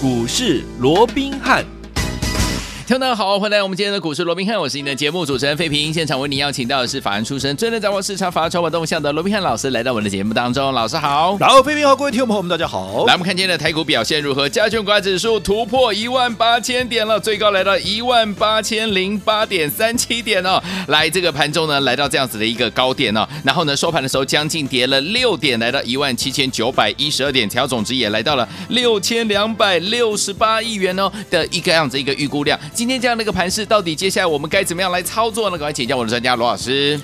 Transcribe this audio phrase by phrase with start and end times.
[0.00, 1.77] 股市罗宾汉。
[2.88, 5.92] 听众好，欢迎来到我们今天的股市罗宾汉，我是你的节目主持人费平。
[5.92, 10.72] 现场为你邀请到的是法案出身、最能掌握市场法筹码动向的罗宾汉老师，来到我们的节目当中。
[10.72, 13.04] 老师好，然后费平好，各位听众朋友们，大家好。
[13.04, 14.48] 来，我们看今天的台股表现如何？
[14.48, 20.58] 加权股价指数突破一万八千点了，最高来到一万八千零八点三七点哦。
[20.86, 32.58] 来，这个盘中呢，来到这样子的一个高点哦，然后呢，收盘的时候将近跌了六点，来到一万七千九百一十二点，调总值也来到了六千两百六十八亿元哦的一个样子一个预估量。
[32.78, 33.66] 今天这样的一个盘势。
[33.66, 35.58] 到底接下来我们该怎么样来操作呢？
[35.58, 36.96] 赶快请教我的专家罗老师。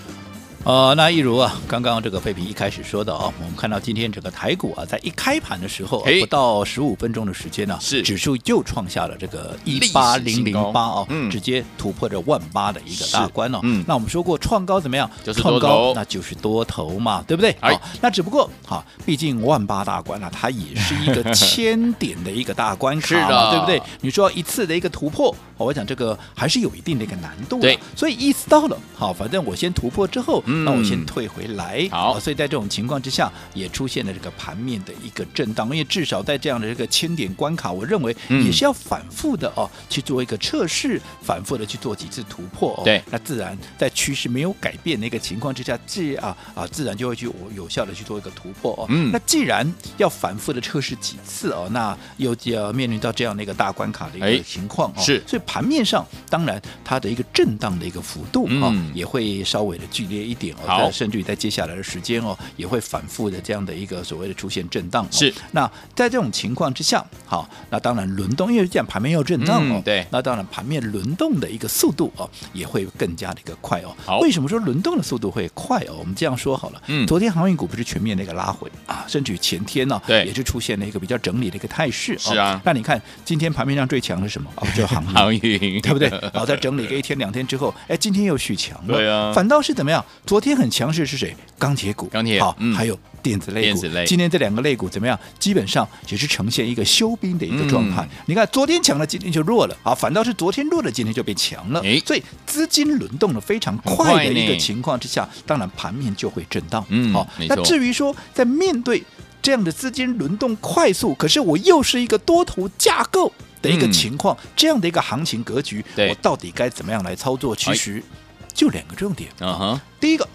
[0.65, 13.61] 呃，那一如啊，刚刚这个废品一开始说的啊，我们看到今天整个台股啊，在一开盘的时候，不到十五分钟的时间呢，是指数就创下了这个一八零零八啊，嗯，直接突破这万八的一个大关哦。
[13.63, 15.09] 嗯，那我们说过创高怎么样？
[15.23, 17.55] 就是创高，那就是多头嘛，对不对？
[17.61, 23.83] 好，那只不过哈，毕竟万八大关啊，它也是一个千点的一个大关卡嘛，对不对？
[24.01, 27.63] 你说一次的一个突破，我讲这个还是有一定的一个难度的。
[27.65, 30.43] 对，所以意思到了，好，反正我先突破之后。
[30.65, 42.83] 那我先退回来，好，所以在这种情况之下，也出现了这个盘面的一个震荡，因为至少在这样的这个千点关卡，我认为也是要反复的哦，去做一个测试，反复的去做几次突破哦。
[42.85, 48.87] 对，那自然在趋势没有改变的一个情况之下，自啊啊自然就会去有效的去做一个突破哦。
[48.89, 49.65] 嗯，那既然
[49.97, 60.91] 要反复的测试几次哦，那又要面临到这样的一个大关卡的一个情况哦，是，所以盘面上当然它的一个震荡的一个幅度啊，也会稍微的剧烈一点哦。
[60.93, 65.07] 甚至于在接下来的时间哦，也会反复的这样的一个所谓的出现震荡。
[65.11, 73.95] 是，那在这种情况之下，好，那当然轮动，因为这样盘面要震荡哦，嗯、对，那当然盘面轮动的一个速度哦，也会更加的一个快哦。
[74.05, 75.97] 好，为什么说轮动的速度会快哦？
[75.99, 82.17] 我们这样说好了，嗯，昨天航运股不是全面的一个拉回啊，甚至于前天呢，对，也是出现了一个比较整理的一个态势。
[82.19, 84.51] 是啊，那你看今天盘面上最强的是什么？
[84.57, 86.09] 哦， 就航运，航运，对不对？
[86.09, 88.95] 然后在整理个一天两天之后，哎，今天又续强了。
[88.95, 90.05] 对啊，反倒是怎么样？
[90.27, 90.71] 昨天很。
[90.75, 91.37] 强势是谁？
[91.57, 93.81] 钢铁股，钢铁好，嗯、还有电子类股。
[93.83, 95.17] 类今天这两个类股怎么样？
[95.39, 98.03] 基本上也是呈现一个休兵的一个状态。
[98.03, 99.77] 嗯、你看，昨天强了，今天就弱了。
[99.85, 101.81] 啊，反倒是昨天弱了，今天就变强了。
[101.85, 106.85] 哎所以资金轮动的非常快的一个情况之下，当然盘面就会震荡。
[106.89, 107.25] 嗯，好。
[107.49, 109.01] 那至于说，在面对
[109.41, 117.55] 这样的资金轮动快速，可是我又是一个多头架构的一个情况，嗯、这样的一个行情格局，我到底该怎么样来操作？
[117.55, 118.03] 其实
[118.55, 119.29] 就两个重点。
[119.41, 120.27] 嗯哼，第一个。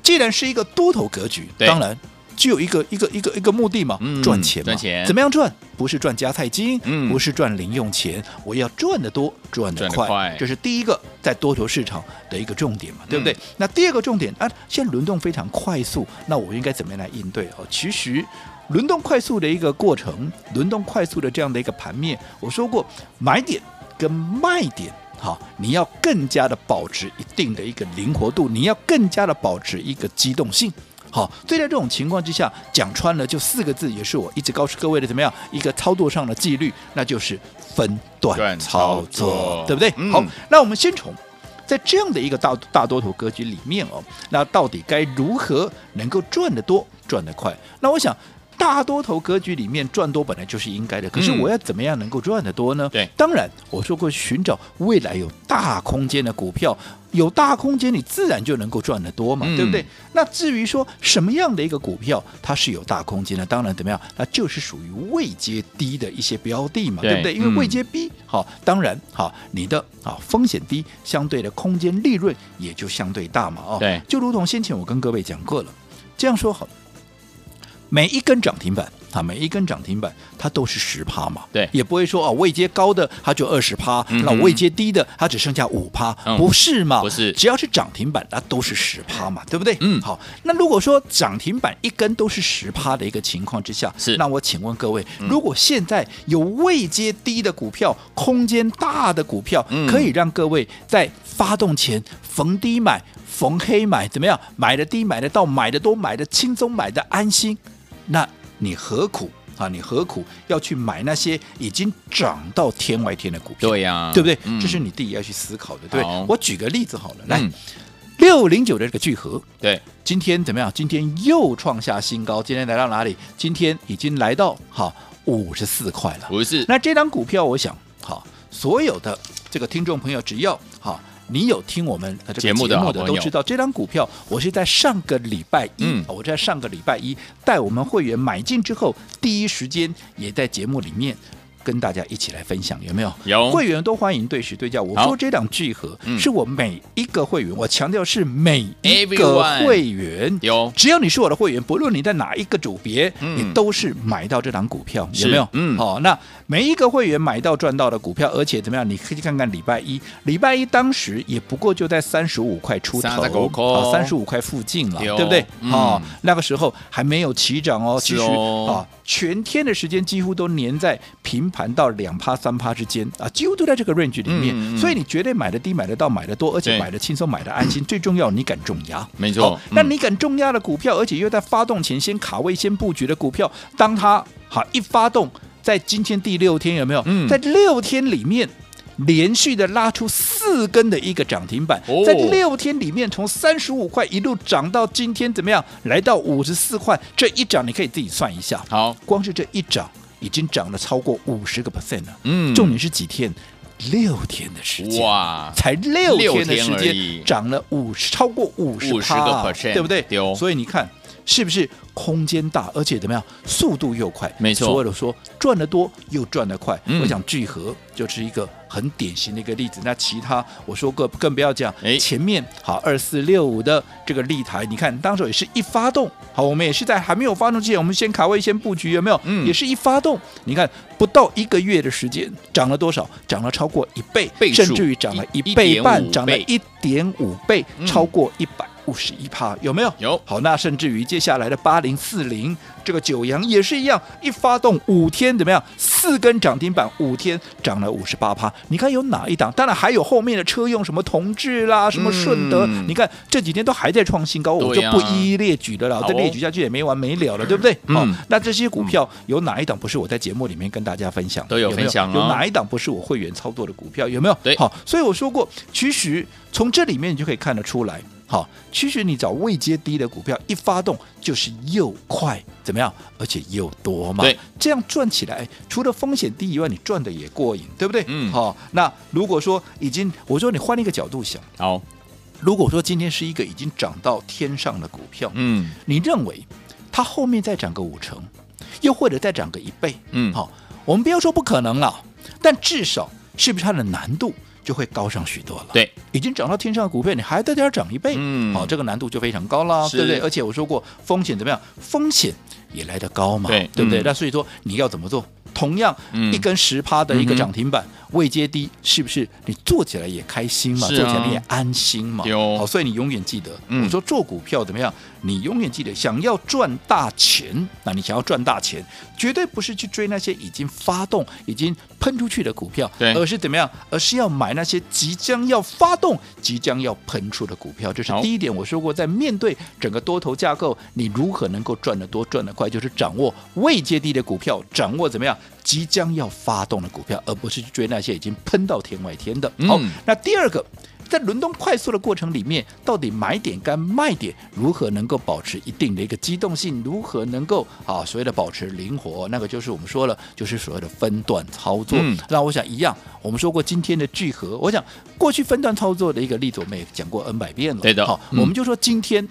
[0.00, 1.94] 既然是一个多头格局，当然
[2.34, 4.64] 就有一个一个一个一个目的嘛，嗯、赚钱嘛。
[4.64, 5.54] 赚钱怎么样赚？
[5.76, 13.34] 不是赚加菜金，嗯、不是赚零用钱，我要赚得多，赚得快，快这是第一个在多头市场的一个重点嘛，对不对？
[13.34, 17.66] 嗯、那第二个重点啊，现在轮动非常快速，那我应该怎么样来应对哦？
[17.68, 18.24] 其实
[18.68, 22.86] 轮动快速的一个过程，轮动快速的这样的一个盘面，我说过
[23.18, 23.60] 买点
[23.98, 24.90] 跟卖点。
[25.20, 30.72] 好，你要更加的保持一定的一个灵活度，你要更加的保持一个机动性。
[31.10, 37.38] 好，所以在这种情况之下，讲穿了就四个字，也是我一直告诉各位的，怎么样一个操作上的纪律，那就是
[37.74, 39.92] 分段操作，对不对？
[39.96, 41.12] 嗯、好，那我们先从
[41.66, 47.56] 在这样的一个大大多头格局里面哦，那到底该如何能够赚得多、赚得快？
[47.80, 48.16] 那我想。
[48.58, 52.88] 大多头格局里面赚多本来就是应该的，可是我要怎么样能够赚得多呢？
[52.92, 56.76] 对，当然我说过，寻找未来有大空间的股票，
[57.12, 59.84] 有大空间，你自然就能够赚得多嘛，对不对？
[60.12, 67.32] 那至于说什么样的一个股票它是有大空间的，当然怎么样，那就是属于位阶低的一些标的嘛，对不对？
[67.32, 75.72] 因为位阶低，好，当然好，你的啊风险低，相对的空间利润也就相对大嘛，哦，对，就如同先前我跟各位讲过了，
[76.16, 76.68] 这样说好。
[77.88, 87.00] 每一根涨停板啊，每一根涨停板它都是十趴嘛，对，也不会说啊位阶高的它就二十趴，那位阶低的它只剩下五趴，嗯、不是嘛？
[87.00, 89.74] 不是，只要是涨停板，那都是十趴嘛，对不对？
[89.80, 104.38] 嗯，好，那如果说涨停板一根都是十趴的一个情况之下，是，那我请问各位，嗯、如果现在有位阶低的股票，空间大的股票，嗯、可以让各位在发动前逢低买，逢黑买，怎么样？
[104.56, 107.56] 买的低，买的到，买的多，买的轻松，买的安心。
[108.08, 108.28] 那
[108.58, 109.68] 你何苦啊？
[109.68, 113.68] 你何苦要去买那些已经涨到天外天的股票？
[113.68, 114.36] 对呀、啊，对不对？
[114.44, 115.88] 嗯、这是你自己要去思考的。
[115.88, 117.40] 对，我举个例子好了，来，
[118.18, 120.72] 六零九的这个聚合，对，今天怎么样？
[120.74, 123.16] 今天又创下新高，今天来到哪里？
[123.36, 124.92] 今天已经来到哈
[125.26, 126.28] 五十四块了。
[126.30, 126.64] 五十四。
[126.66, 129.16] 那这张股票，我想哈，所有的
[129.50, 131.00] 这个听众朋友，只要哈。
[131.28, 141.16] 你有听我们这个节目的都知道，这张股票我是在上个礼拜一，嗯、我在上个礼拜一带我们会员买进之后，第一时间也在节目里面
[141.62, 143.12] 跟大家一起来分享，有没有？
[143.24, 143.50] 有。
[143.50, 144.82] 会员都欢迎对时对价。
[144.82, 150.38] 我说这档聚合是我每一个会员，我强调是每一个会员。
[150.40, 155.46] 有，只要你是我的会员，不论你在哪一个组别，你都是买到这档股票，有没有？
[155.52, 156.18] 嗯，好，那
[156.50, 158.88] 每一个会员买到赚到的股票，而且怎么样？
[158.88, 165.44] 你可以看看礼拜一，礼拜一当时也不过就在三十五块出头，啊，三十五块附近了，对不对？
[165.70, 168.22] 啊，那个时候还没有起涨哦，其实
[168.66, 168.86] 啊。
[169.04, 177.84] 全天的时间几乎都粘在平盘到两趴三趴之间啊，几乎都在这个 range 里面，所以你绝对买的低、买得到、买得多，而且买的轻松、买的安心。
[177.88, 179.58] 最重要，你敢重压，没错。
[179.72, 185.30] 那你敢重压的股票，而且又在发动前先卡位、先布局的股票，当它好一发动，
[185.68, 187.02] 在今天第六天有没有？
[187.04, 188.48] 嗯、在六天里面。
[189.06, 195.64] 连续的拉出四根的一个涨停板，在六天里面从三十五块一路涨到今天怎么样？
[195.84, 198.60] 来到五十四块，这一涨你可以自己算一下。
[198.68, 199.88] 好，光是这一涨
[200.18, 202.18] 已经涨了超过五十个 percent 了。
[202.24, 203.32] 嗯，重点是几天？
[203.92, 210.04] 六天的时间哇，才六天的时间涨了五十，超过五十个 percent，对不对？
[210.08, 210.90] 有，所以你看
[211.28, 213.22] 是不是空间大，而且怎么样？
[213.44, 214.34] 速度又快。
[214.38, 216.80] 没错，所谓的说赚得多又赚得快。
[216.86, 218.48] 嗯、我想聚合就是一个。
[218.70, 221.74] 很典型的一个例子，那其他我说过更不要讲。
[221.82, 229.18] 哎，前面好二四六五的这个立台，你看当时也是一发动，好，我们也是在还没有发动之前，我们先卡位先布局，有没有？
[229.24, 233.08] 嗯，也是一发动，你看不到一个月的时间，涨了多少？
[233.26, 238.68] 涨了超过一倍，倍甚至于涨了一倍半，涨了一点五倍，嗯、超过一百。
[238.88, 239.92] 五十一趴有没有？
[239.98, 240.20] 有。
[240.24, 245.62] 好，那甚至于接下来的八零四零这个九阳也是一样，一发动五天怎么样？
[245.76, 248.50] 四根涨停板，五天涨了五十八趴。
[248.68, 249.52] 你看有哪一档？
[249.52, 256.02] 当然还有后面的车用什么同志啦，什么顺德，嗯、你看这几天都还在创新高，我就不一一列举了啦。
[256.08, 257.72] 这、哦、列举下去也没完没了了，对不对？
[257.88, 261.46] 好、嗯，那这些股票有哪一档不是我在节目里面跟大家分享？
[261.46, 264.08] 都有分享、哦、有，有哪一档不是我会员操作的股票？
[264.08, 264.38] 有没有？
[264.42, 264.56] 对。
[264.56, 268.00] 好，所以我说过，其实从这里面你就可以看得出来。
[268.30, 272.92] 好，其实你找未接低的股票，一发动就是又快，怎么样？
[273.18, 274.22] 而且又多嘛。
[274.22, 278.04] 对，这样赚起来，除了风险低以外，你赚的也过瘾，对不对？
[278.06, 278.30] 嗯。
[278.30, 281.80] 好，那如果说已经，我说你换一个角度想，好，
[282.38, 286.46] 如果说今天是一个已经涨到天上的股票，嗯，你认为
[286.92, 288.22] 它后面再涨个五成，
[288.82, 290.52] 又或者再涨个一倍，嗯，好，
[290.84, 292.04] 我们不要说不可能了，
[292.42, 294.34] 但至少是不是它的难度？
[294.62, 295.66] 就会高上许多了。
[295.72, 300.18] 对，已经涨到天上的股票，你还在这儿涨一倍，嗯，好，这个难度就非常高了，对不对？
[300.20, 301.60] 而且我说过，风险怎么样？
[301.80, 302.34] 风险
[302.72, 304.00] 也来得高嘛，对，对不对？
[304.00, 305.24] 嗯、那所以说你要怎么做？
[305.54, 305.96] 同样，
[306.32, 307.84] 一根十趴的一个涨停板。
[308.12, 310.86] 位阶低，是不是你做起来也开心嘛？
[310.86, 312.24] 啊、做起来你也安心嘛？
[312.26, 314.92] 有好，所以你永远记得，嗯、我说做股票怎么样？
[315.22, 318.84] 你永远记得，想要赚大钱，那你想要赚大钱，
[319.16, 323.68] 绝对不是去追那些已经发动、已经喷出去的股票，对而是怎么样？
[323.90, 327.92] 而是要买那些即将要发动、即将要喷出的股票。
[327.92, 328.54] 这是第一点。
[328.54, 335.36] 我说过，在面对整个多头架构，你如何能够赚得多、赚得快，就是掌握未接低的股票，掌握怎么样？
[335.68, 339.52] 即将要发动的股票，而不是去追那些已经喷到天外天的。
[339.66, 340.64] 好，嗯、那第二个，
[341.10, 346.82] 在轮动快速的过程里面，到底买点跟卖点如何能够保持一定的一个机动性？
[346.82, 349.28] 如何能够啊所谓的保持灵活？
[349.28, 351.98] 那个就是我们说了，就是所谓的分段操作。
[352.00, 354.82] 嗯、那我想一样，我们说过今天的聚合，我想
[355.18, 357.82] 过去分段操作的一个例子，我们也讲过 N 百遍了。
[357.82, 358.06] 对的。
[358.06, 359.28] 好，嗯、我们就说今天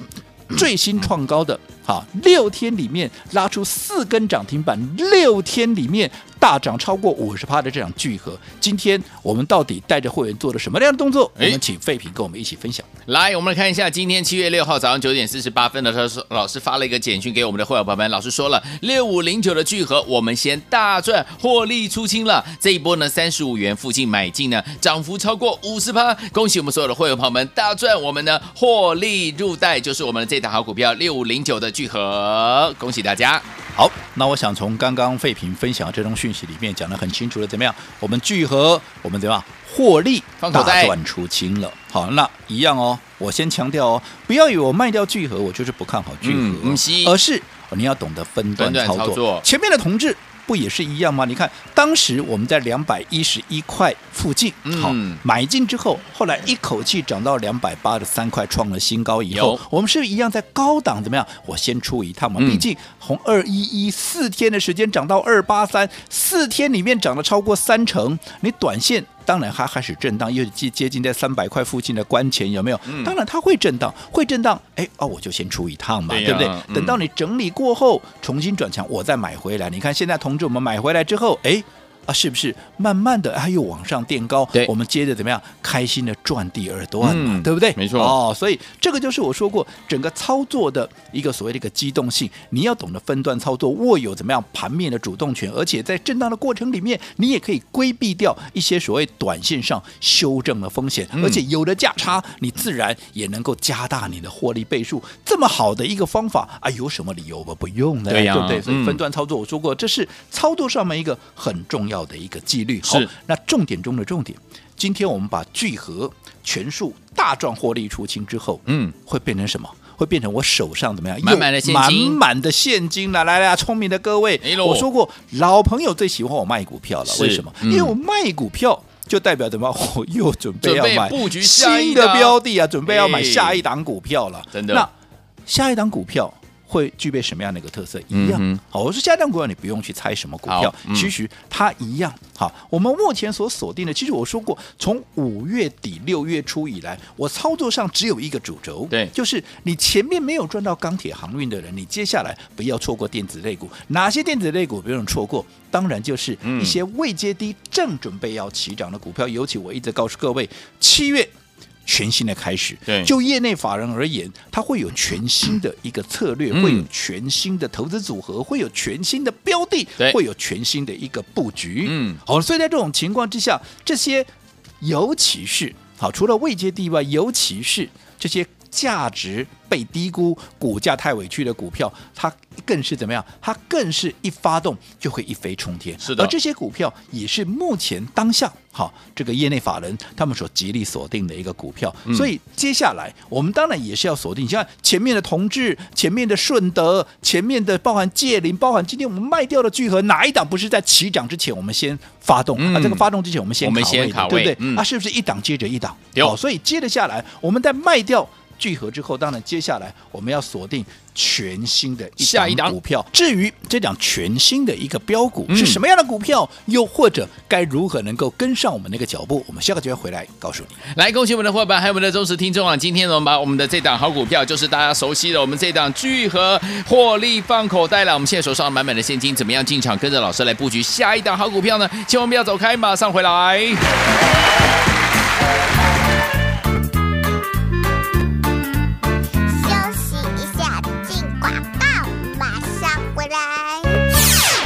[0.56, 6.10] 最新创高的，好，六天里面拉出四根涨停板，六天里面。
[6.48, 11.30] 大涨超过五十趴的这场聚合，今天我们到底带着会员做了什么样的动作？
[11.36, 12.86] 我们请废品跟我们一起分享。
[13.08, 22.42] 来，我们来看一下，今天七月六号早上九点四十八分的时候，老师发了一个简讯给我们的会员朋友们，老师说了，六五零九的聚合，我们先大赚获利出清了。
[22.62, 33.44] 这一波呢，三十五元附近买进呢，涨幅超过五十趴，恭喜我们所有的会员朋友们大赚，我们呢获利入袋，就是我们的这档好股票六五零九的聚合，恭喜大家。
[33.78, 37.74] 好，那我想从刚刚废品分享的这种讯息里面讲得很清楚了，怎么样？
[38.00, 40.50] 我们聚合，我们怎么样获利大
[40.84, 41.72] 赚出清了？
[41.92, 42.98] 好，那一样哦。
[43.20, 47.40] 我先强调哦，不要以为我卖掉聚合，我就是不看好聚合，嗯、而是
[47.76, 49.08] 你要懂得分段操作。
[49.10, 50.18] 操作前面的同志。
[50.48, 51.26] 不也是一样吗？
[51.26, 54.50] 你看，当时我们在两百一十一块附近，
[54.82, 61.28] 好、嗯、买进之后，后来一口气涨到两百八十三块，创了新高以后，我们是不是一样在高档怎么样？
[61.46, 62.74] 我先出一趟嘛，毕竟
[63.08, 69.02] 从二一一四天的时间涨到二八三，四天里面涨了超过三成，你短线。
[69.24, 72.78] 当然，它开始震荡，又接接近在三百块附近的关前，有没有？
[73.06, 74.62] 当然，它会震荡，会震荡。
[74.76, 76.48] 哎，哦，我就先出一趟嘛，对，不对？
[76.48, 79.70] 嗯、等到你整理过后，重新转强，我再买回来。
[79.70, 81.64] 你看现在同志，我们买回来之后，哎，
[82.08, 84.44] 啊，是不是慢慢的它又往上垫高？
[84.52, 87.72] 对，我们接着怎么样开心的赚第二段嘛，嗯、对不对？
[87.76, 105.04] 没错哦，所以这个就是我说过整个操作的一个所谓的一个机动性，你要懂得分段操作，握有怎么样盘面的主动权，而且在震荡的过程里面，你也可以规避掉一些所谓短线上修正的风险，嗯、而且有了价差，你自然也能够加大你的获利倍数。
[105.26, 108.12] 这么好的一个方法啊，有什么理由我不用呢？
[108.12, 108.62] 对呀、啊，对不对？
[108.62, 112.82] 所以分段操作，我说过，嗯、这是操作上面一个很重要的一个纪律。
[112.84, 114.38] 好，那重点中的重点，
[114.76, 116.12] 今天我们把聚合
[116.44, 119.70] 全数大赚获利出清之后，嗯，会变成什么？
[119.96, 121.20] 会变成我手上怎么样？
[121.24, 123.24] 满满的现金，满满的现金了。
[123.24, 127.10] 来来，聪明的各位，我说过，老朋友最喜欢我卖股票了。
[127.20, 127.52] 为什么？
[127.64, 129.68] 因为我卖股票就代表怎么？
[129.96, 134.40] 我又准备要买布局新的标的啊，准备要买下一档股票了。
[134.54, 134.76] 真的？
[134.76, 134.88] 那
[135.48, 136.32] 下一档股票。
[136.68, 137.98] 会具备什么样的一个特色？
[138.10, 142.14] 一样，嗯、好，我说下一档股票你不用去猜什么股票，嗯、其实它一样。
[142.36, 153.70] 好，我们目前所锁定的，其实我说过，从五月底六月初以来，我操作上只有一个主轴，对，就是你前面没有赚到钢铁航运的人，你接下来不要错过电子类股。
[153.88, 155.46] 哪些电子类股不用错过？
[155.72, 159.28] 当然就是一些未接低、正准备要起涨的股票。
[159.28, 160.48] 嗯、尤其我一直告诉各位，
[160.80, 161.28] 七月。
[161.88, 170.12] 全新的开始，对，就业内法人而言，它会有全新的一个策略，嗯、会有全新的投资组合，会有全新的标的，对。
[170.12, 171.88] 会有全新的一个布局。
[171.90, 174.26] 嗯，好，所以在这种情况之下，这些
[174.82, 177.88] 尤其是好，除了未接地外，尤其是
[178.20, 182.32] 这些价值被低估、股价太委屈的股票，它
[182.66, 183.24] 更是怎么样？
[183.42, 185.98] 它更是一发动就会一飞冲天。
[186.00, 188.52] 是的，而这些股票也是目前当下。
[188.72, 194.46] 好，这个业内法人他们所极力锁定的一个股票，嗯、所以接下来我们当然也是要锁定。
[194.46, 202.56] 你像前面的同志、前面的顺德、前面的包含界林、包含今天我们卖掉的聚合，哪一档不是在起涨之前我们先发动？
[202.60, 204.56] 嗯、啊，这个发动之前我们先卡位，我们先卡位对不对？
[204.60, 205.98] 嗯、啊，是不是一档接着一档？
[206.14, 208.28] 有好，所以接着下来，我们在卖掉。
[208.58, 213.06] 聚合之后，当然接下来我们要锁定全新的一档股票。
[213.12, 220.76] 至于这档全新的一个标股是什么样的股票，嗯、又或者该如何能够跟上我们那个脚步，我们下个就要回来告诉你。
[220.96, 222.76] 来，恭喜我们的伙伴，还有我们的忠实听众啊！
[222.76, 228.14] 今天呢，我们把我们的这档好股票，就是大家熟悉的我们这档聚合获利放口袋了。
[228.14, 231.90] 我们现在手上满满的现金，怎么样进场跟着老师来布局下一档好股票呢？
[232.08, 233.60] 千万不要走开，马上回来。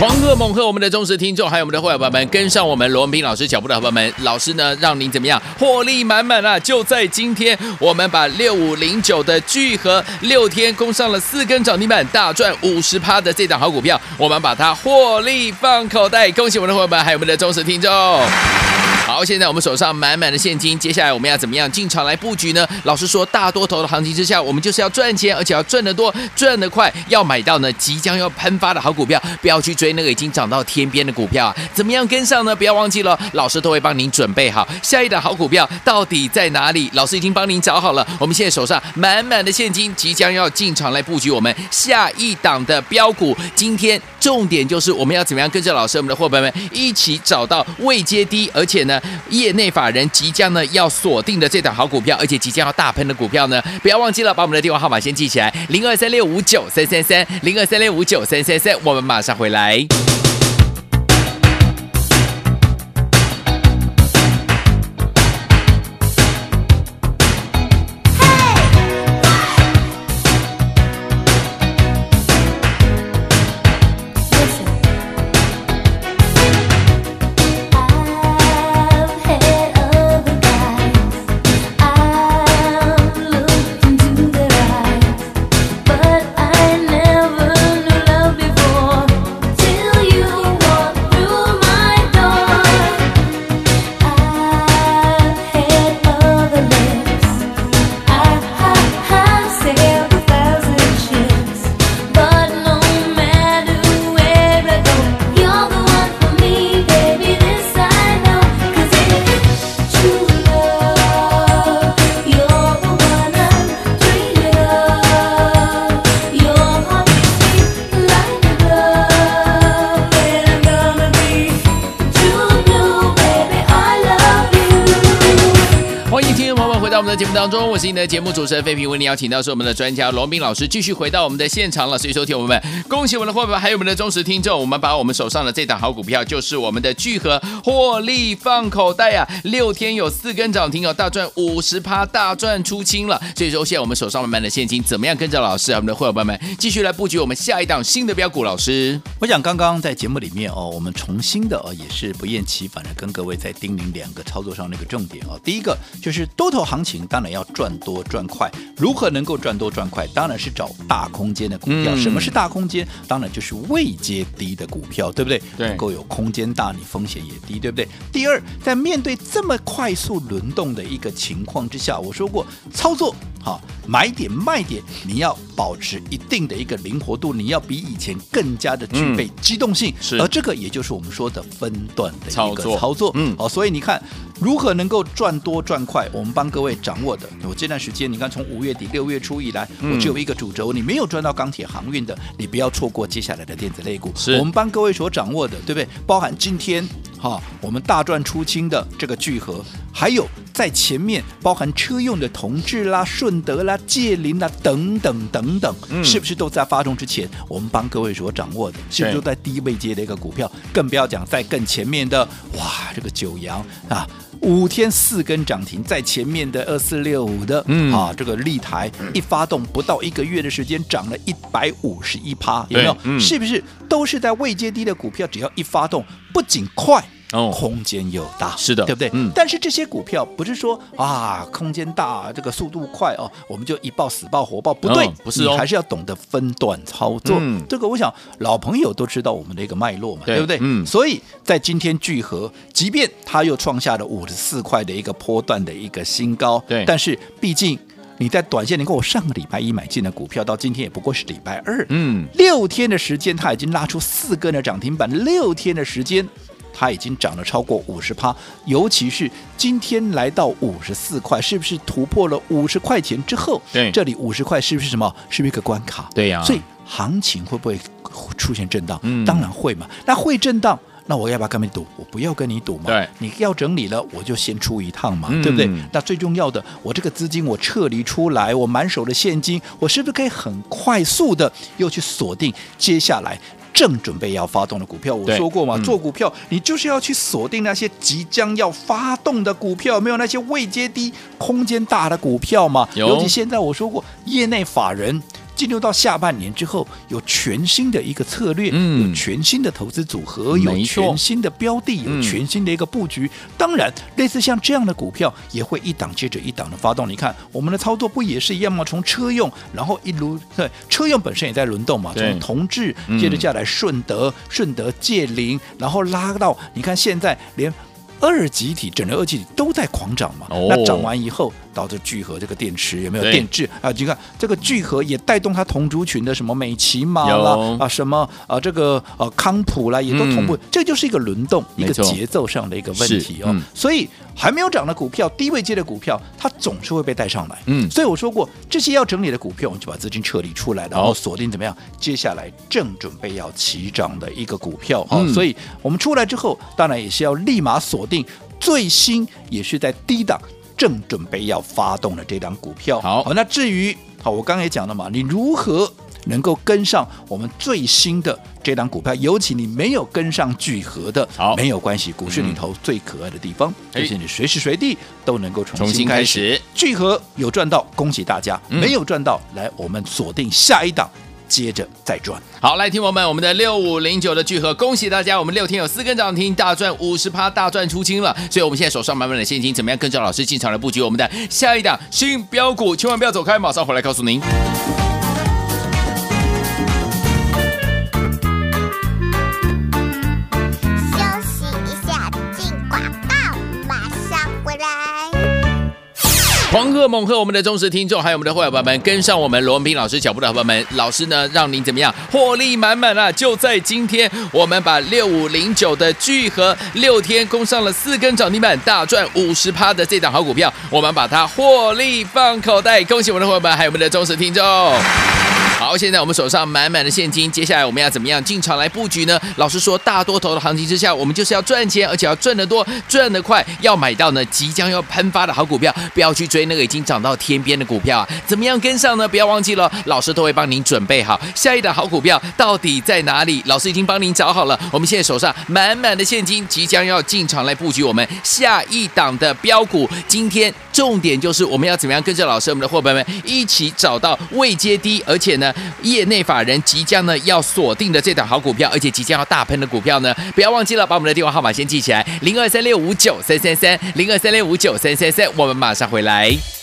[0.01, 6.57] 狂贺猛贺我们的忠实听众，还有我们的会员朋友们，跟上我们罗文斌老师脚步的朋友们，老师呢让您怎么样获利满满啊！
[6.57, 17.91] 就在今天，我们把六五零九的聚合六天攻上了四根涨停板，大赚五十趴的这档好股票，我们把它获利放口袋，恭喜我们的伙伴们，还有我们的忠实听众。
[19.11, 22.65] 好，现在我们手上满满的现金，接下来我们要怎么样进场来布局呢？
[22.85, 31.55] 老师说，大多头的行情之下，我们就是要赚钱，而且要赚得多、赚得快，要买到呢即将要喷发的好股票，不要去追那个已经涨到天边的股票啊！
[31.73, 32.55] 怎么样跟上呢？
[32.55, 38.07] 不要忘记了，老师都会帮您准备好下一档好股票到底在哪里，老师已经帮您找好了。
[38.17, 43.37] 我们现在手上满满的现金，即将要进场来布局我们下一档的标股。
[43.53, 49.01] 今天重点就是我们要怎么样跟着老师，我们的伙伴们一起找到未接低，而且呢。
[49.29, 59.87] 业内法人即将呢要锁定的这档好股票，而且即将要大喷的股票呢，不要忘记了，把我们的电话号码先记起来，零二三六五九三三三，零二三六五九三三三，我们马上回来。
[127.11, 131.97] 的节目当中，我是你的节目主持人费平，为你邀请到是我们的专家罗宾老师，继续回到我们的现场了。
[131.97, 143.21] 所以收听我们，恭喜我们的伙伴，还有我们的忠实听众，我们把我们手上的这档好股票，就是我们的聚合获利放口袋啊，六天有四根涨停哦，大赚五十趴，大赚出清了。
[143.35, 148.45] 所以说现在我们手上满满的现金，怎么样跟着老师啊，我们的伙伴们继续来布局我们下一档新的标股？
[148.45, 158.49] 老师，我想刚刚在节目里面哦，我们重新的哦，也是不厌其烦的跟各位在叮咛两个操作上那个重点哦，第一个就是多头行情，当然要赚多赚快。
[158.77, 160.07] 如何能够赚多赚快？
[160.13, 161.93] 当然是找大空间的股票。
[161.93, 162.87] 嗯、什么是大空间？
[163.07, 165.41] 当然就是位阶低的股票，对不对？
[165.57, 167.87] 对，能够有空间大，你风险也低，对不对？
[168.11, 173.15] 第二，在面对这么快速轮动的一个情况之下，我说过操作。
[173.43, 179.93] 好，买点卖点，你要保持一定的一个灵活度，你要比以前更加的具备机动性。
[179.99, 182.77] 是，而这个也就是我们说的分段的一个操作。
[182.77, 184.01] 操作嗯，好，所以你看
[184.39, 187.27] 如何能够赚多赚快，我们帮各位掌握的。
[187.43, 194.11] 我这段时间，你看从五月底六月初以来，我只有一个主轴，你没有赚到钢铁航运的，你不要错过接下来的电子类股。
[194.15, 195.87] 是，我们帮各位所掌握的，对不对？
[196.05, 196.87] 包含今天。
[197.21, 199.63] 哈，我们大赚出清的这个聚合，
[199.93, 208.79] 还有在前面包含车用的同志啦、顺德啦、界林啦等等等等，嗯、是不是都在发动之前，我们帮各位所掌握的？
[208.89, 210.51] 是不是都在低位接的一个股票？
[210.73, 214.07] 更不要讲在更前面的，哇，这个九阳啊，
[214.41, 222.97] 五天四根涨停，在前面的二四六五的，嗯啊，这个立台一发动不到一个月的时间，涨了一百五十一趴，有没有？
[223.03, 225.27] 嗯、是不是都是在未接低的股票？
[225.27, 227.03] 只要一发动，不仅快。
[227.31, 229.09] 哦，空间又大，是的，对不对？
[229.13, 229.31] 嗯。
[229.33, 237.37] 但是这些股票不是说啊，空间大，这个速度快哦，我们就一爆死爆活爆，不对，不是哦，还是要懂得分段操作。
[237.39, 237.61] 嗯。
[237.69, 240.57] 这个我想老朋友都知道我们的一个脉络嘛，对不对？
[240.61, 240.85] 嗯。
[240.85, 246.83] 所以在今天聚合，即便它又创下了五十四块的一个波段的一个新高，对。
[246.85, 247.79] 但是毕竟
[248.17, 256.27] 你在短线，你看我上个礼拜一买进的股票，到今天也不过是礼拜二，嗯，六天的时间，它已经拉出四根的涨停板，六天的时间。
[256.73, 263.61] 它已经涨了超过五十趴，尤其是今天来到五十四块，是不是突破了五十块钱之后？
[263.71, 265.13] 对，这里五十块是不是什么？
[265.29, 266.09] 是不是一个关卡？
[266.13, 266.43] 对呀、啊。
[266.43, 267.79] 所以行情会不会
[268.37, 268.99] 出现震荡？
[269.03, 269.87] 嗯，当然会嘛。
[270.05, 271.85] 那会震荡，那我要不要跟你赌？
[271.95, 272.85] 我不要跟你赌嘛。
[272.85, 275.69] 对，你要整理了，我就先出一趟嘛，嗯、对不对？
[275.91, 283.39] 那最重要的，我这个资金我撤离出来，我满手的现金，我是不是可以很快速的又去锁定接下来？
[283.73, 292.87] 正准备要发动的股票，我说过嘛，嗯、做股票你就是要去锁定那些即将要发动的股票，没有那些未接低、空间大的股票嘛？
[292.95, 295.21] 尤其现在我说过，业内法人。
[295.61, 303.29] 进入到下半年之后，有全新的一个策略，嗯，有全新的投资组合，有全新的标的，有全新的一个布局。
[303.59, 307.07] 当然，类似像这样的股票，也会一档接着一档的发动。
[307.07, 308.83] 你看，我们的操作不也是一样吗？
[308.83, 317.71] 从车用，然后一路对车用本身也在轮动嘛，从同质接着下来顺德，顺德界零，然后拉到你看现在连
[318.19, 320.47] 二级体、整个二级体都在狂涨嘛。
[320.49, 321.53] 那涨完以后。
[321.73, 323.91] 导致聚合这个电池有没有电质啊？
[323.91, 333.47] 你看这个聚合也带动它同族群的什么美琪马啦啊，什么啊这个呃、啊、康普啦，也都同步，嗯、这就是一个轮动，一个节奏上的一个问题哦。
[333.47, 337.57] 嗯、所以还没有涨的股票，低位阶的股票，它总是会被带上来。
[337.65, 341.75] 嗯，所以我说过，这些要整理的股票，我们就把资金撤离出来，然后锁定怎么样？
[341.99, 345.17] 接下来正准备要起涨的一个股票啊。
[345.19, 348.25] 嗯、所以我们出来之后，当然也是要立马锁定
[348.59, 350.39] 最新，也是在低档。
[350.77, 355.91] 正准备要发动的这档股票，好，好，那至于好，我刚才也讲了嘛，你如何
[356.25, 359.13] 能够跟上我们最新的这档股票？
[359.15, 366.51] 尤其你没有跟上聚合的，好，没有关系，股市里头最可爱的地方，嗯、就是你随时随地都能够重新开始。
[366.51, 371.09] 开始聚合有赚到，恭喜大家；嗯、没有赚到，来我们锁定下一档。
[371.51, 378.33] 接着再赚，好，来听我们我们的六五零九的聚合，恭喜大家，我们六天有四根涨停，大赚五十趴，大赚出清了。
[378.49, 382.95] 所以我们现在手上满满的现金，怎么样跟着老师进场来布局我们的下一档新标股？
[382.95, 384.39] 千万不要走开，马上回来告诉您。
[396.71, 403.29] 狂贺猛贺我们的忠实听众，还有我们的会员朋友们，跟上我们罗文斌老师脚步的伙伴们，老师呢让您怎么样获利满满啊？
[403.29, 414.63] 就在今天，我们把六五零九的聚合六天攻上了四根涨停板，大赚五十趴的这档好股票，我们把它获利放口袋，恭喜我们的伙伴们，还有我们的忠实听众。
[415.81, 419.41] 好，现在我们手上满满的现金，接下来我们要怎么样进场来布局呢？
[419.55, 428.29] 老实说，大多头的行情之下，我们就是要赚钱，而且要赚得多、赚得快，要买到呢即将要喷发的好股票，不要去追那个已经涨到天边的股票啊！
[428.45, 429.27] 怎么样跟上呢？
[429.27, 434.79] 不要忘记了，老师都会帮您准备好下一档好股票到底在哪里，老师已经帮您找好了。
[434.91, 440.07] 我们现在手上满满的现金，即将要进场来布局我们下一档的标股。
[440.27, 456.80] 今天重点就是我们要怎么样跟着老师，我们的伙伴们一起找到未接低，而且呢，业内法人即将呢要锁定的这档好股票，而且即将要大喷的股票呢，不要忘记了，把我们的电话号码先记起来，零二三六五九三三三，零二三六五九三三三，我们马上回来。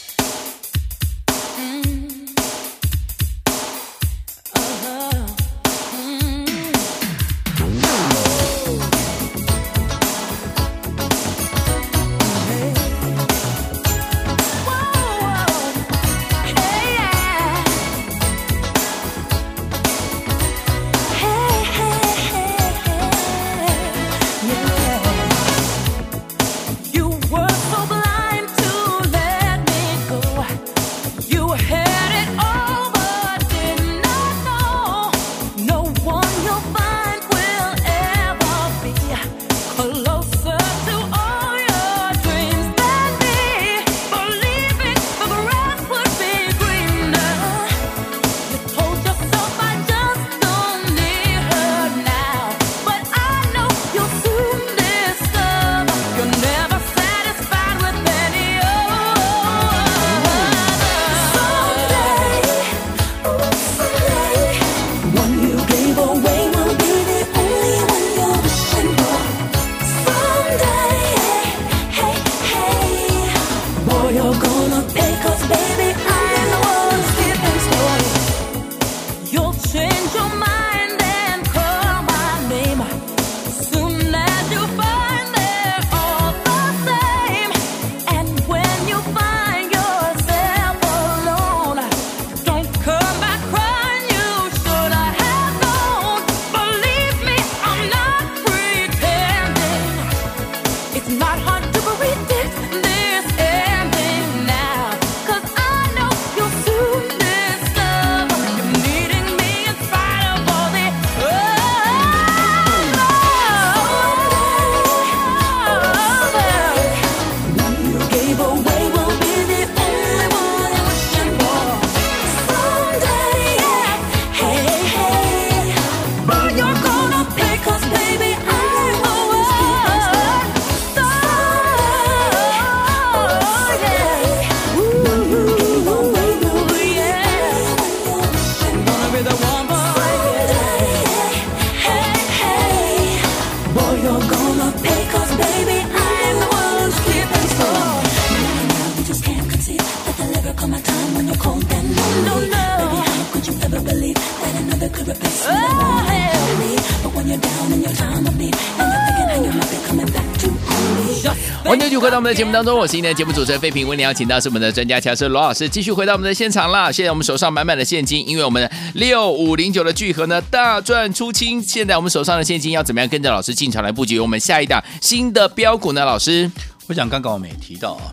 [162.19, 163.87] 我们的节目当中，我是今天的节目主持人费平。
[163.87, 166.91] 为您邀请到是我们的专家强师罗老师，继续回到我们的现场啦。
[166.91, 171.63] 现在我们手上满满的现金，因为我们六五零九的聚合呢大赚出清。
[171.63, 176.05] 现在我们手上的现金要怎么样跟着老师进场来布局我们下一档新的标股呢？
[176.05, 176.51] 老师，
[176.89, 178.11] 我想刚刚我们也提到啊，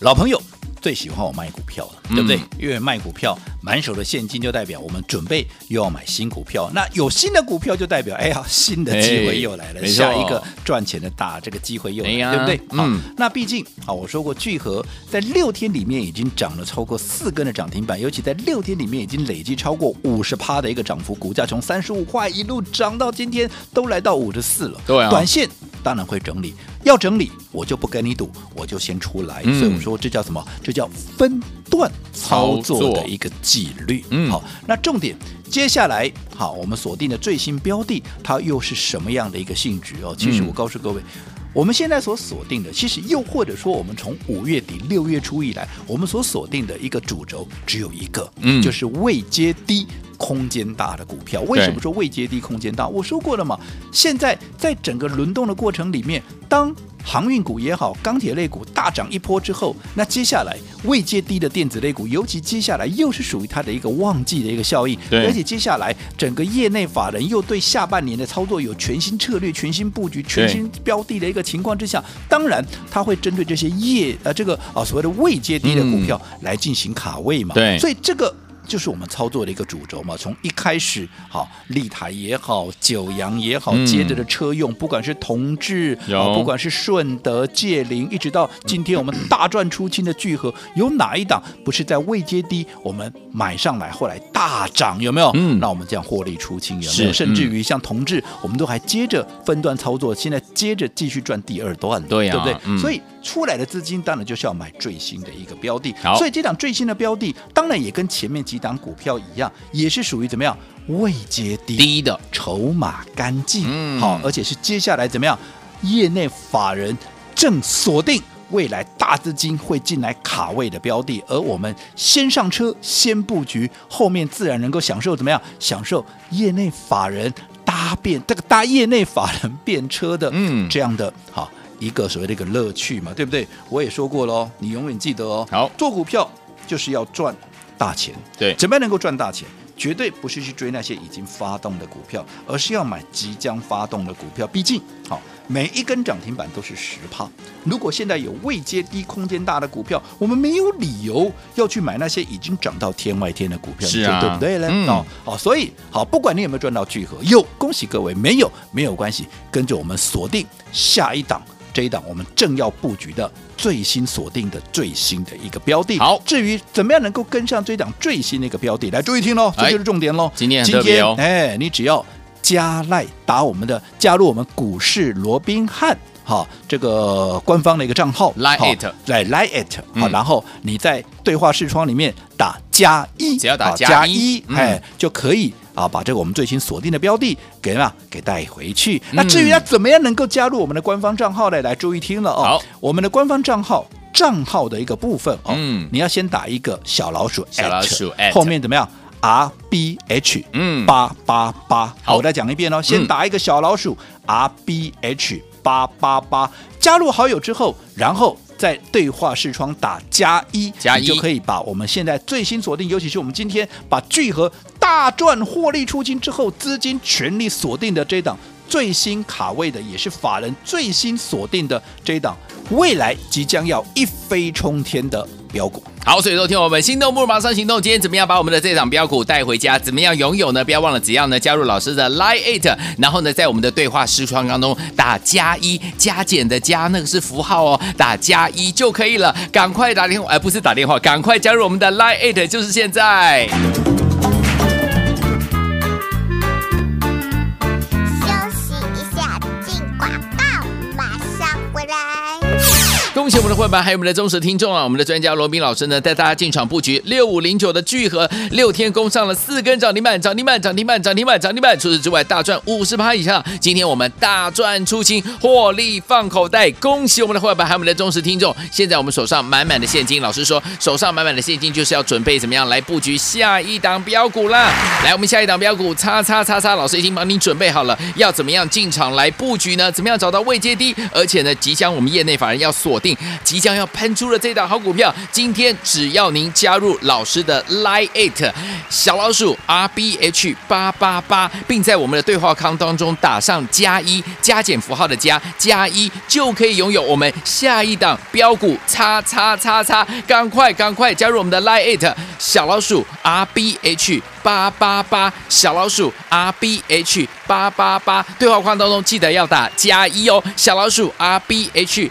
[0.00, 0.38] 老朋友。
[0.80, 2.36] 最喜欢我卖股票了，对不对？
[2.36, 6.70] 嗯、因为卖股票满手的现金，就代表我们准备又要买新股票。
[6.74, 12.60] 那有新的股票，就代表哎呀，新的机会又来了，下一个赚钱的大这个机会又来了，哎、对不对？
[12.70, 12.98] 嗯。
[12.98, 24.80] 好，那毕竟啊，我说过聚合在六天里面已经涨了超过四根的涨停板，尤其在六天里面已经累计超过五十趴的一个涨幅，股价从三十五块一路涨到今天都来到五十四了。
[24.86, 25.10] 对啊。
[25.10, 25.48] 短线
[25.82, 26.54] 当然会整理。
[26.84, 29.42] 要整理，我就不跟你赌，我就先出来。
[29.44, 30.44] 嗯、所以我说这叫什么？
[30.62, 34.04] 这叫分段操作的一个纪律。
[34.10, 35.16] 嗯，好，那重点
[35.48, 40.14] 接下来，好，我们锁定的最新标的，它又是什么样的一个性质哦？
[40.18, 49.86] 其实我告诉各位，嗯、我们现在所锁定的，其实又或者说，我们从五月底六月初以来，我们所锁定的一个主轴只有一个，嗯，就是未接低。
[50.20, 52.86] 空间大的股票，为什么说未接低、空间大？
[52.86, 53.58] 我说过了嘛。
[53.90, 60.54] 现在在整个轮动的过程里面，当航运股也好，钢铁类股大涨一波之后，那接下来
[60.84, 77.54] 未接低的电子类股，尤其接下来又是属于它的一个旺季的一个效应，对而且接下来整个业内法人又对下半年的操作有全新策略、全新布局、全新标的的一个情况之下，当然它会针对这些业呃这个啊所谓的未接低的股票来进行卡位嘛。
[77.54, 78.34] 对，所以这个。
[78.70, 80.16] 就是我们操作的一个主轴嘛。
[80.16, 95.00] 从一开始，好，立台也好，九阳也好，接着的车用，不管是同致，不管是顺德、界林，一直到今天我们大赚出清的聚合，有哪一档不是在未接低我们买上来，后来大涨？
[95.00, 95.32] 有没有？
[95.34, 97.12] 嗯，那我们这样获利出清有没有？
[97.12, 102.56] 甚至于像同志，我们都还接着分段操作，现在接着继续赚第二段，对呀，对不对？
[102.66, 105.94] 嗯、所以出来的资金当然就是要买最新的一个标的。
[106.16, 110.56] 所以这档最新的标的，当然也跟前面几档股票一样，也是属于怎么样？
[110.88, 115.38] 未接低，低的，筹码干净，嗯，好，而且是接下来怎么样？
[115.82, 116.96] 业内法人
[117.34, 125.40] 正锁定未来大资金会进来卡位的标的，而我们先上车，先布局，后面自然能够享受怎么样？
[125.60, 127.32] 享受业内法人
[127.64, 131.48] 搭便这个搭业内法人便车的，嗯，这样的好
[131.80, 133.44] 一个所谓的一个乐趣嘛，对不对？
[133.68, 135.44] 我也说过喽，你永远记得哦。
[135.50, 136.30] 好，做股票
[136.68, 137.34] 就是要赚
[137.76, 139.48] 大钱，对，怎么样能够赚大钱？
[139.76, 144.46] 绝对不是去追那些已经发动的股票，而是要买即将发动的股票。
[144.46, 147.26] 毕竟，好每一根涨停板都是十趴。
[147.64, 154.68] 如果现在有未接低、空间大的股票，我们没有理由要去买那些已经涨到天外天的股票，是啊，对不对呢？
[154.70, 161.40] 嗯、哦，好，所以好，不管你有没有赚到聚合，有恭喜各位，没有没有关系，跟着我们锁定下一档。
[161.72, 165.98] 这一档我们正要布局的最新锁定的最新的一个标的。
[165.98, 170.30] 好，至于怎么样能够跟上这一档最新的一个标的，来注意听喽，这就是重点喽。
[170.34, 172.04] 今天今天哎，你只要
[172.42, 185.52] 加赖打我们的加入我们股市罗宾汉哈这个官方的一个账号，line it 来 line it 好，然后你在对话视窗里面打加一，只要打加一，哎就可以。
[185.80, 188.98] 啊，把这个我们最新锁定的标的给嘛给带回去。
[189.10, 191.62] 嗯、那至于要怎么样能够加入我们的官方账号呢？
[191.62, 192.42] 来注意听了哦。
[192.42, 198.86] 好，我们的官方账号账号的一个部分哦，嗯，你要先打一个小老鼠，小老鼠后面怎么样
[199.20, 201.94] ？R B H 嗯八八八。
[202.02, 208.36] 好，我再讲一遍哦，先打一个小老鼠 R B H 八八八，加入好友之后，然后。
[208.60, 218.36] 在对话视窗打加一，加一就可以把我们现在最新锁定，尤其是我们今天把聚合大赚获利出金之后，资金全力锁定的这一档
[218.68, 222.36] 最新卡位的，也是法人最新锁定的这一档，
[222.70, 225.24] 未来即将要一飞冲天的。
[225.52, 227.82] 标股好，所以说听我们心动不如马上行动。
[227.82, 229.76] 今天怎么样把我们的这档标股带回家？
[229.76, 230.64] 怎么样拥有呢？
[230.64, 239.34] 不要忘了，只要呢加入老师的 Line Eight，然后呢在我们的对话视窗当中打加一加减的加，那个是符号哦，打加一就可以了。
[239.50, 243.48] 赶快打电话，而、呃、不是打电话，赶快加入我们的 Line Eight，就是现在。
[253.12, 254.84] 恭喜我们的会员，还有我们的忠实听众啊！
[254.84, 261.76] 我们的专家罗宾老师呢，带大家进场布局六五零九的聚合，六天攻上了四根涨停板，涨停板，涨停板，涨停板，涨停板。
[261.76, 263.44] 除此之外，大赚五十趴以上。
[263.60, 266.70] 今天我们大赚出清，获利放口袋。
[266.72, 268.54] 恭喜我们的会员，还有我们的忠实听众。
[268.70, 274.72] 现在我们手上满满的现金，老师说，手上满满的现金就是要准备怎么样来布局下一档标股啦。
[275.04, 279.90] 来，我们下一档标股，叉叉叉叉，老师已经帮你准备好了，要怎么样进场来布局呢？
[279.90, 283.16] 怎么样找到位阶低，而且呢，即将我们业内法人要锁定。
[283.42, 288.52] 即将要喷出的这档好股票，今天只要您加入老师的 Line Eight
[288.88, 307.28] 小老鼠 R B H 八八八，并在我们的对话框当中打上加一加减符号的加加一，就可以拥有我们下一档标股叉叉叉叉，赶快赶快加入我们的 Line Eight 小老鼠 R B H 八八八，小老鼠 R B H
[307.46, 312.10] 八八八，对话框当中记得要打加一哦，小老鼠 R B H。